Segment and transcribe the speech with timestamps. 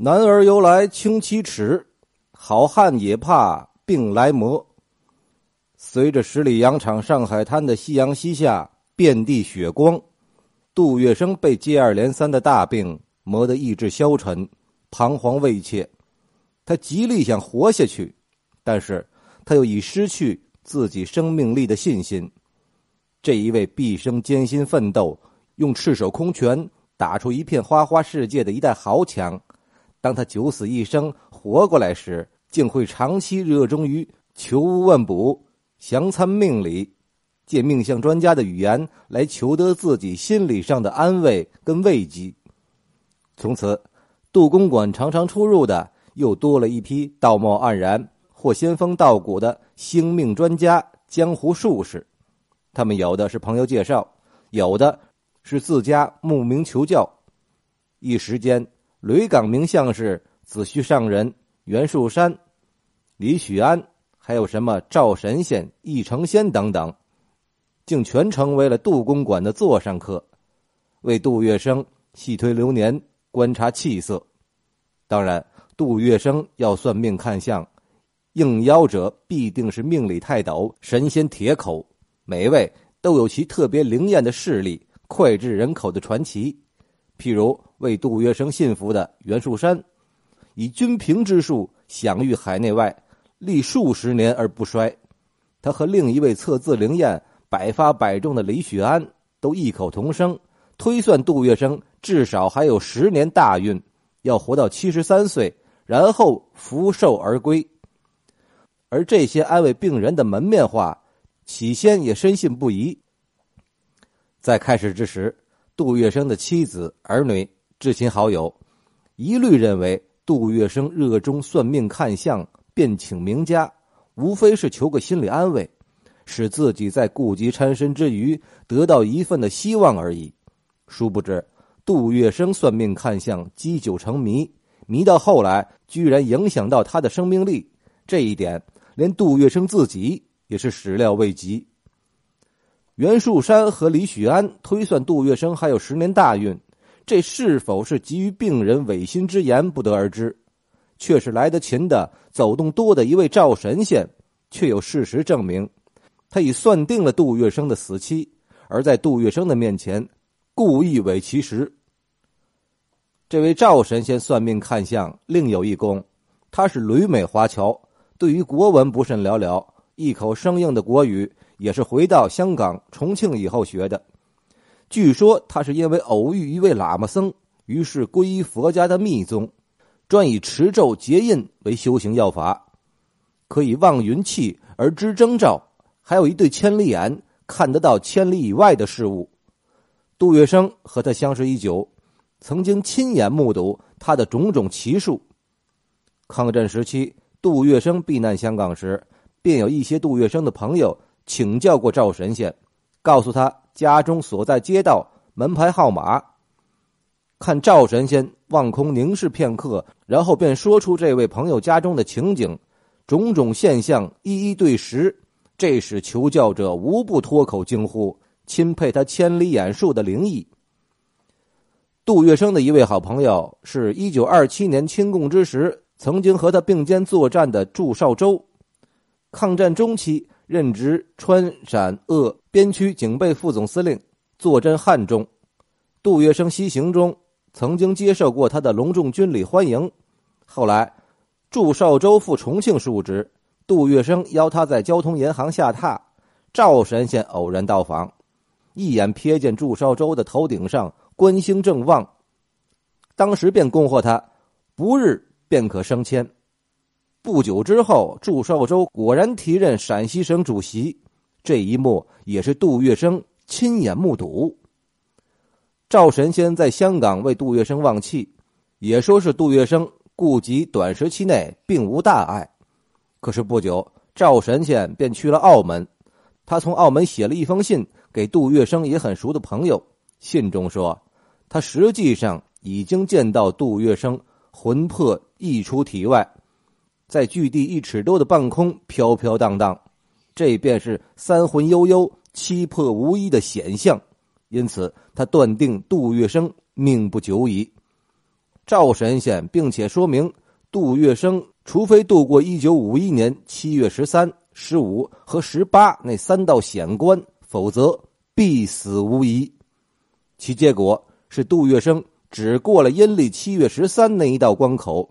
[0.00, 1.84] 男儿由来轻其齿，
[2.30, 4.64] 好汉也怕病来磨。
[5.76, 10.00] 随着十里洋场、上海滩的夕阳西下，遍地血光，
[10.72, 14.48] 杜月笙被接二连三的大病磨得意志消沉，
[14.92, 15.88] 彷徨畏怯。
[16.64, 18.14] 他极力想活下去，
[18.62, 19.04] 但是
[19.44, 22.30] 他又已失去自己生命力的信心。
[23.20, 25.18] 这一位毕生艰辛奋斗，
[25.56, 29.40] 用赤手空拳打出一片花花世界的一代豪强。
[30.00, 35.44] 当他九死一生活过来时，竟会长期热衷于求巫问卜、
[35.80, 36.88] 详参命理，
[37.44, 42.32] 借命相专家的语言来求得自己心理上的安慰跟慰藉。
[43.36, 43.80] 从此，
[44.32, 52.06] 杜公馆常常出入的又多了一批道貌岸然或仙风道骨的星命专家、江湖术士。
[52.72, 54.08] 他们有的是朋友介绍，
[54.50, 54.96] 有的
[55.42, 57.08] 是自家慕名求教。
[57.98, 58.64] 一时间。
[59.00, 61.32] 雷港名相是子虚上人、
[61.64, 62.36] 袁树山、
[63.16, 63.80] 李许安，
[64.18, 66.92] 还有什么赵神仙、易成仙等等，
[67.86, 70.24] 竟全成为了杜公馆的座上客，
[71.02, 74.20] 为杜月笙细推流年、观察气色。
[75.06, 75.44] 当然，
[75.76, 77.66] 杜月笙要算命看相，
[78.32, 81.88] 应邀者必定是命理泰斗、神仙铁口，
[82.24, 86.58] 每位都有其特别灵验的势力、脍炙人口的传奇。
[87.16, 89.82] 譬如为杜月笙信服的袁树山，
[90.54, 92.94] 以均平之术享誉海内外，
[93.38, 94.94] 历数十年而不衰。
[95.60, 99.04] 他和另一位测字灵验、百发百中的李许安
[99.40, 100.38] 都异口同声
[100.76, 103.82] 推算杜月笙至少还有十年大运，
[104.22, 105.52] 要活到七十三岁，
[105.84, 107.66] 然后福寿而归。
[108.88, 111.02] 而这些安慰病人的门面话，
[111.44, 112.98] 起先也深信不疑。
[114.40, 115.36] 在开始之时。
[115.76, 117.48] 杜月笙的妻子、儿女、
[117.80, 118.52] 至亲好友，
[119.14, 123.72] 一律认为杜月笙热衷算命看相，便请名家，
[124.16, 125.68] 无非是求个心理安慰，
[126.26, 130.32] 使自己在顾及缠身之余得到一份的希望而已。
[130.88, 131.44] 殊不知，
[131.84, 134.50] 杜月笙算命看相积久成迷，
[134.88, 137.70] 迷到后来居然影响到他的生命力，
[138.08, 138.60] 这一点
[138.96, 141.64] 连杜月笙自己也是始料未及。
[142.96, 146.58] 袁树山和李许安推算杜月笙还有十年大运，
[147.08, 150.36] 这是否是基于病人违心之言，不得而知。
[150.98, 154.06] 却是来得勤的、走动多的一位赵神仙，
[154.50, 155.66] 却有事实证明，
[156.28, 158.30] 他已算定了杜月笙的死期，
[158.68, 160.06] 而在杜月笙的面前
[160.54, 161.72] 故意伪其实。
[163.26, 166.04] 这位赵神仙算命看相另有一功，
[166.50, 167.80] 他是旅美华侨，
[168.18, 171.32] 对于国文不甚了了，一口生硬的国语。
[171.56, 174.00] 也是回到香港重庆以后学的。
[174.90, 177.32] 据说他是因为偶遇一位喇嘛僧，
[177.66, 179.50] 于是皈依佛家的密宗，
[180.08, 182.66] 专以持咒结印为修行要法，
[183.48, 185.62] 可以望云气而知征兆，
[186.00, 189.28] 还有一对千里眼，看得到千里以外的事物。
[190.18, 191.86] 杜月笙和他相识已久，
[192.40, 195.20] 曾经亲眼目睹他的种种奇术。
[196.26, 199.02] 抗战时期，杜月笙避难香港时，
[199.42, 200.98] 便有一些杜月笙的朋友。
[201.26, 202.54] 请教过赵神仙，
[203.02, 206.20] 告诉他家中所在街道门牌号码。
[207.38, 212.58] 看赵神仙望空凝视片刻，然后便说出这位朋友家中的情景，
[213.06, 215.16] 种种现象一一对实。
[215.56, 218.18] 这使求教者无不脱口惊呼，
[218.48, 220.44] 钦佩他千里眼术的灵异。
[222.04, 228.44] 杜月笙的一位好朋友是一九二七年清共之时曾经和他并肩作战的祝绍周，
[229.30, 230.28] 抗战中期。
[230.48, 234.00] 任职川陕鄂边区警备副总司令，
[234.38, 235.24] 坐镇汉中。
[236.02, 237.14] 杜月笙西行中
[237.52, 239.92] 曾经接受过他的隆重军礼欢迎。
[240.46, 240.90] 后来，
[241.50, 243.30] 祝绍周赴重庆述职，
[243.66, 246.00] 杜月笙邀他在交通银行下榻。
[246.54, 248.10] 赵神仙偶然到访，
[248.72, 252.08] 一眼瞥见祝绍周的头顶上官星正旺，
[253.14, 254.30] 当时便恭贺他，
[254.74, 256.26] 不日便可升迁。
[257.28, 260.98] 不久之后，祝寿周果然提任陕西省主席，
[261.44, 264.56] 这一幕也是杜月笙亲眼目睹。
[265.90, 268.26] 赵神仙在香港为杜月笙望气，
[268.78, 269.86] 也说是杜月笙
[270.16, 272.48] 顾及短时期内并无大碍。
[273.20, 275.86] 可是不久，赵神仙便去了澳门，
[276.46, 279.78] 他从澳门写了一封信给杜月笙也很熟的朋友，
[280.18, 280.98] 信中说，
[281.46, 284.18] 他实际上已经见到杜月笙
[284.50, 286.26] 魂魄溢出体外。
[287.08, 289.80] 在距地一尺多的半空飘飘荡荡，
[290.34, 294.00] 这便是三魂悠悠、七魄无一的显象。
[294.50, 297.68] 因此，他断定杜月笙命不久矣。
[298.66, 300.30] 赵神仙，并且说明
[300.70, 307.98] 杜月笙除非度过一九五一年七月十三、十五和十八那三道险关，否则
[308.34, 309.50] 必死无疑。
[310.36, 315.10] 其结果是杜月笙只过了阴历七月十三那一道关口，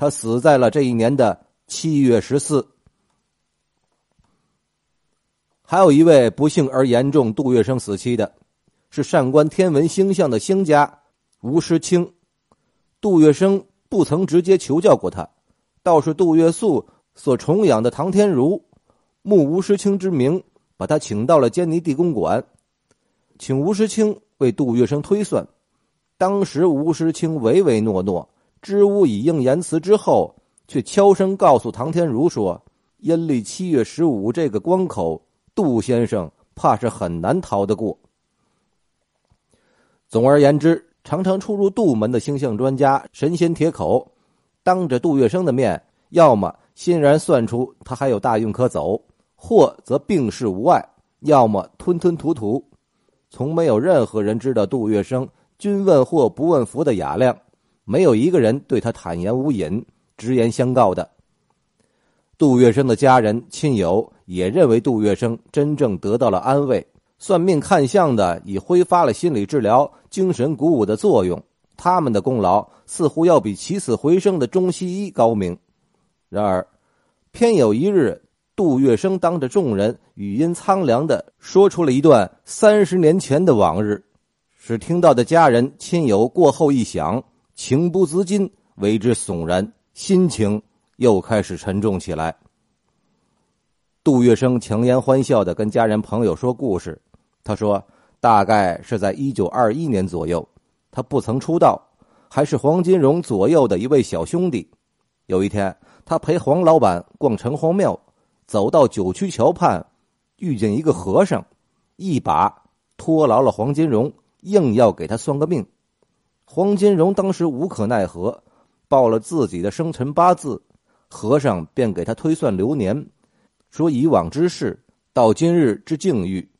[0.00, 2.66] 他死在了这一年的七月十四。
[5.60, 8.34] 还有一位不幸而严重杜月笙死期的，
[8.88, 11.00] 是善观天文星象的星家
[11.42, 12.14] 吴师清。
[13.02, 15.28] 杜月笙不曾直接求教过他，
[15.82, 18.64] 倒是杜月素所崇仰的唐天如，
[19.20, 20.42] 慕吴师清之名，
[20.78, 22.42] 把他请到了坚尼地公馆，
[23.38, 25.46] 请吴师清为杜月笙推算。
[26.16, 28.29] 当时吴师清唯唯诺诺，
[28.62, 30.34] 知吾以应言辞之后，
[30.68, 32.60] 却悄声告诉唐天如说
[32.98, 35.20] ：“阴历七月十五这个关口。”
[35.52, 37.98] 杜先生怕是很难逃得过。
[40.08, 44.10] 总而言之，常常出入杜门的星象专家神仙铁口，
[44.62, 49.00] 当着杜月笙的面，要么欣然算出他还有大运可走，
[49.34, 50.82] 或则病逝无碍，
[51.20, 52.64] 要么吞吞吐吐。
[53.28, 55.28] 从没有任何人知道杜月笙
[55.58, 57.36] 君问祸不问福的雅量，
[57.84, 59.84] 没有一个人对他坦言无隐、
[60.16, 61.10] 直言相告的。
[62.38, 66.86] 杜月笙的家人亲友也认为杜月笙真正得到了安慰，
[67.18, 71.42] 算命看相的已挥发了心理治疗、精神鼓舞的作用，
[71.76, 75.56] 他们的功劳似乎要比起死回生的中西医高明。
[76.30, 76.66] 然而，
[77.30, 78.22] 偏有一日，
[78.56, 84.02] 杜月笙当着众人，语音苍凉的说出了一段三十年前的往日，
[84.56, 87.22] 使听到的家人亲友过后一想，
[87.62, 90.62] 情不自禁为之悚然，心情。
[90.96, 92.34] 又开始沉重起来。
[94.02, 96.98] 杜月笙强颜欢笑的跟家人朋友说故事，
[97.44, 97.82] 他说
[98.18, 100.48] ：“大概是在一九二一年左右，
[100.90, 101.78] 他不曾出道，
[102.30, 104.66] 还是黄金荣左右的一位小兄弟。
[105.26, 108.00] 有一天，他陪黄老板逛城隍庙，
[108.46, 109.84] 走到九曲桥畔，
[110.36, 111.44] 遇见一个和尚，
[111.96, 112.62] 一把
[112.96, 114.10] 拖牢了黄金荣，
[114.44, 115.66] 硬要给他算个命。
[116.52, 118.42] 黄金荣当时无可奈何，
[118.88, 120.60] 报了自己的生辰八字。”
[121.08, 123.08] 和尚便给他推算流年，
[123.70, 124.76] 说以往之事
[125.12, 126.50] 到今日之境遇，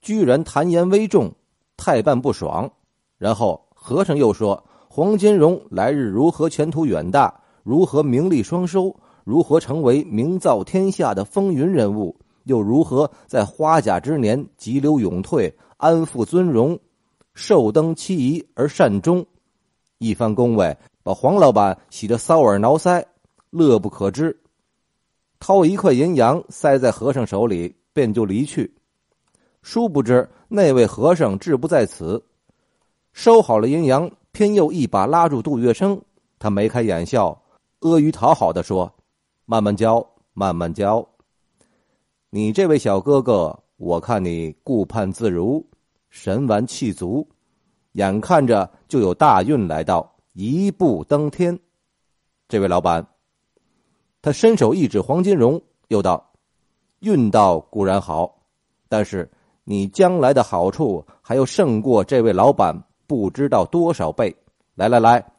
[0.00, 1.30] 居然谈言危重，
[1.76, 2.70] 太半不爽。
[3.18, 16.78] 然后和尚又说，黄金荣来日如何前途远大，如何名利双收，如何成为名噪天下的风云人物，又如何在花甲之年急流勇退，安富尊荣，
[17.34, 19.26] 寿登七仪而善终。
[20.04, 23.02] 一番恭维，把黄老板喜得搔耳挠腮。
[23.48, 24.38] 乐不可支，
[25.40, 28.74] 掏一块银洋塞在和尚手里，便就离去。
[29.62, 32.22] 殊不知那位和尚志不在此，
[33.14, 35.98] 收好了银洋，偏又一把拉住杜月笙。
[36.38, 37.28] 他眉开眼笑，
[37.78, 38.92] 阿谀讨好的说
[39.46, 41.08] ：“慢慢教，慢慢教。
[42.28, 45.64] 你这位小哥哥，我看你顾盼自如，
[46.10, 47.26] 神完气足，
[47.94, 51.58] 眼看着就有大运来到，一步登天。
[52.48, 53.04] 这位老板。”
[54.22, 56.32] 他伸手一指黄金荣，又道
[57.00, 58.40] ：“运道固然好，
[58.88, 59.30] 但是
[59.64, 64.34] 你将来的好处还要胜过这位老板不知道多少倍。
[64.74, 65.32] 来来来，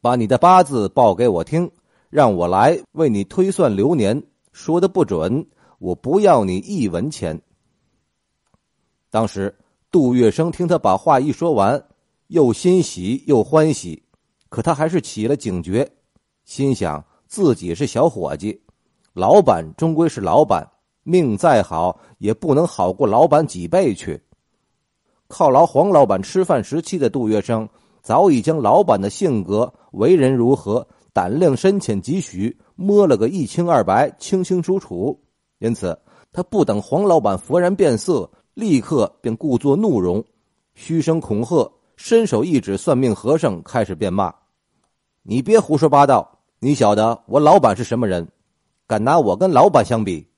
[0.00, 1.68] 把你的八字报给我听，
[2.10, 4.22] 让我来为你推算流年。
[4.52, 5.44] 说的不准，
[5.80, 7.42] 我不要你一文钱。”
[9.10, 9.58] 当时
[9.90, 11.87] 杜月笙听他把话一说完，
[12.28, 14.02] 又欣喜又欢喜，
[14.48, 15.90] 可他还是起了警觉，
[16.44, 17.04] 心想。
[17.30, 18.58] 自己是小伙计，
[19.12, 20.66] 老板终归是老板，
[21.02, 24.18] 命再好也不能好过老板几倍去。
[25.28, 27.68] 犒劳黄老板吃饭时期的杜月笙，
[28.00, 35.22] 早已将老板的性格、为人如何、胆量深浅几许摸了个一清二白、清清楚楚。
[35.58, 36.00] 因此，
[36.32, 40.24] 他不等黄老板勃然变色，立刻便故作怒容，
[40.72, 44.32] 嘘声恐吓，伸手一指算命和尚，开始便骂
[45.24, 48.28] ：“你别胡说八道！”你晓得我老板是什么人？
[48.86, 50.28] 敢拿我跟老板相比？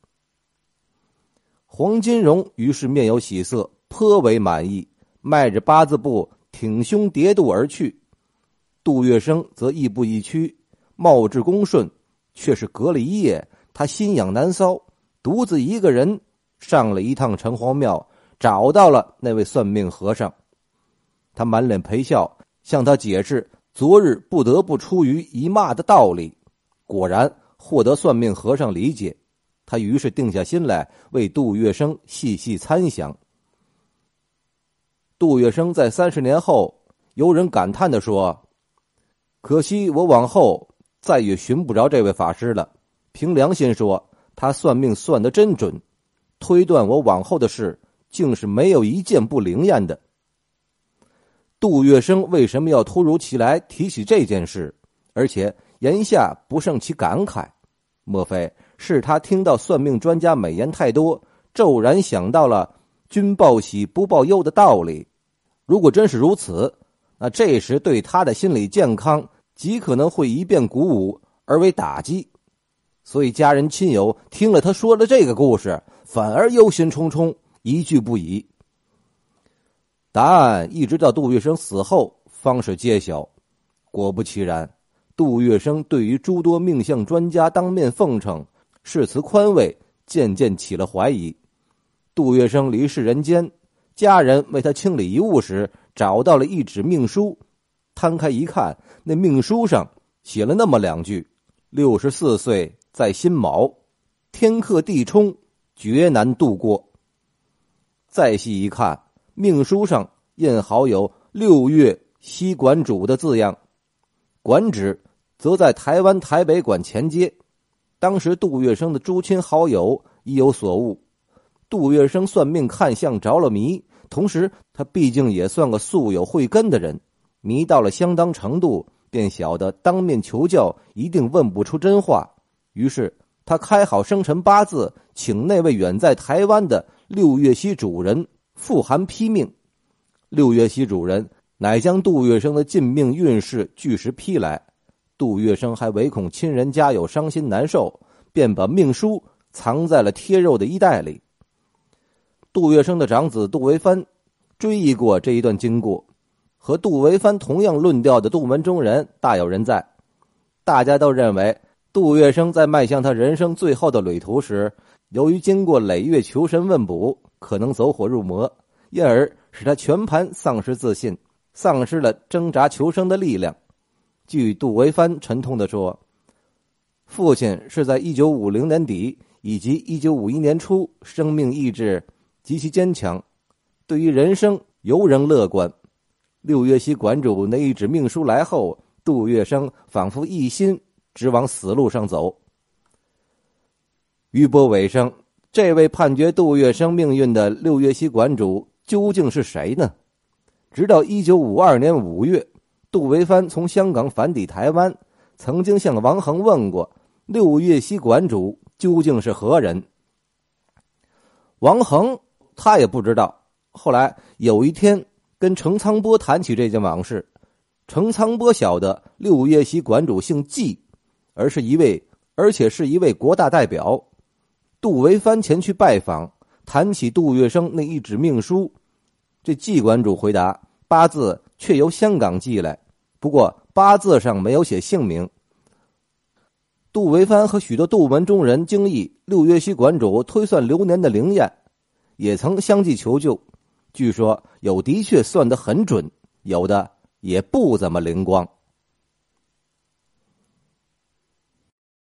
[1.67, 4.89] 黄金荣于是面有喜色，颇为满意，
[5.21, 8.01] 迈着八字步挺胸叠肚而去。
[8.83, 10.59] 杜月笙则亦步亦趋，
[10.97, 11.91] 貌至恭顺，
[12.33, 14.81] 却是隔了一夜，他心痒难搔，
[15.23, 16.19] 独自一个人
[16.59, 20.33] 上了一趟城隍庙，找到了那位算命和尚。
[21.41, 22.31] 他满脸陪笑，
[22.63, 23.51] 向他解释。
[23.73, 26.37] 昨日不得不出于一骂的道理，
[26.85, 29.17] 果然获得算命和尚理解。
[29.65, 33.17] 他于是定下心来为杜月笙细细参详。
[35.19, 36.75] 杜月笙在三十年后，
[37.15, 38.39] 有人感叹的说
[39.41, 40.69] ：“可惜我往后
[41.01, 42.71] 再也寻不着这位法师了。
[43.13, 45.81] 凭良心说，他算命算得真准，
[46.39, 47.81] 推断我往后的事，
[48.11, 49.99] 竟是没有一件不灵验的。
[51.61, 54.75] 杜月笙为什么要突如其来提起这件事，
[55.13, 57.47] 而且言下不胜其感慨？
[58.05, 62.75] 莫非是他听到算命专家美言太多，骤然想到了
[63.11, 65.07] “君报喜不报忧”的道理？
[65.67, 66.75] 如果真是如此，
[67.19, 72.27] 那这时对他的心理健康极可能会一变鼓舞而为打击。
[73.05, 78.45] 所以家人亲友听了他说的这个故事，反而忧心忡忡，一句不已。
[80.13, 83.29] 答案一直到杜月笙死后方是揭晓。
[83.93, 84.69] 果不其然，
[85.17, 88.45] 杜月笙对于诸多命相专家当面奉承、
[88.83, 89.77] 誓词宽慰，
[90.07, 91.37] 渐渐起了怀疑。
[92.15, 93.51] 杜月笙离世人间，
[93.95, 97.39] 家人为他清理遗物时，找到了一纸命书。
[97.95, 99.89] 摊开一看，那命书上
[100.23, 101.27] 写了那么两句
[101.71, 103.73] ：“六十四岁在辛卯，
[104.33, 105.35] 天克地冲，
[105.77, 106.89] 绝难度过。”
[108.09, 109.01] 再细一看。
[109.41, 113.57] 命书上印好有“六月西馆主”的字样，
[114.43, 115.03] 馆址
[115.39, 117.33] 则在台湾台北馆前街。
[117.99, 121.01] 当时杜月笙的诸亲好友已有所悟，
[121.71, 127.01] 杜月笙算命看相着了迷，同时他毕竟也算个素有慧根的人，
[127.41, 132.29] 迷到了相当程度，便晓得当面求教一定问不出真话。
[132.75, 133.17] 于是
[133.47, 138.29] 他开好生辰八字，请那位远在台湾的六月西主人。
[138.61, 139.51] 复函批命，
[140.29, 141.27] 六月西主人
[141.57, 144.61] 乃将杜月笙的进命运势据实批来。
[145.17, 148.01] 杜月笙还唯恐亲人家有伤心难受，
[148.35, 151.23] 便把命书藏在了贴肉的衣袋里。
[152.53, 154.05] 杜月笙的长子杜维藩
[154.59, 156.05] 追忆过这一段经过，
[156.59, 159.83] 和杜维藩同样论调的杜门中人大有人在。
[160.65, 161.59] 大家都认为，
[161.95, 164.71] 杜月笙在迈向他人生最后的旅途时，
[165.09, 167.17] 由于经过累月求神问卜。
[167.41, 168.51] 可能走火入魔，
[168.91, 171.17] 因而使他全盘丧失自信，
[171.55, 173.57] 丧失了挣扎求生的力量。
[174.29, 175.99] 据杜维藩沉痛的说
[177.07, 182.01] ：“父亲是在一九五零年底以及一九五一年初，生命意志
[182.43, 183.21] 极其坚强，
[183.87, 185.73] 对于人生尤仍乐观。
[186.43, 190.81] 六月西馆主那一纸命书来后，杜月笙仿佛一心
[191.15, 192.37] 只往死路上走。”
[194.31, 195.13] 余波尾声。
[195.53, 199.93] 这位判决杜月笙命运的六月溪馆主究竟是谁呢？
[200.71, 202.47] 直到一九五二年五月，
[202.93, 204.97] 杜维藩从香港返抵台湾，
[205.37, 206.89] 曾经向王恒问过
[207.27, 209.83] 六月溪馆主究竟是何人。
[211.59, 212.17] 王恒
[212.55, 213.37] 他也不知道。
[213.73, 215.05] 后来有一天
[215.37, 217.29] 跟程沧波谈起这件往事，
[217.89, 220.81] 程沧波晓得六月溪馆主姓季，
[221.35, 222.01] 而是一位，
[222.37, 224.01] 而且是一位国大代表。
[224.81, 226.33] 杜维藩前去拜访，
[226.65, 228.73] 谈起杜月笙那一纸命书，
[229.43, 230.59] 这季馆主回答：
[230.89, 232.79] 八字却由香港寄来，
[233.19, 235.29] 不过八字上没有写姓名。
[236.93, 241.53] 杜维藩和许多杜门中人惊异六月西馆主推算流年的灵验，
[242.17, 243.39] 也曾相继求救。
[243.93, 246.11] 据说有的确算得很准，
[246.43, 248.49] 有的也不怎么灵光。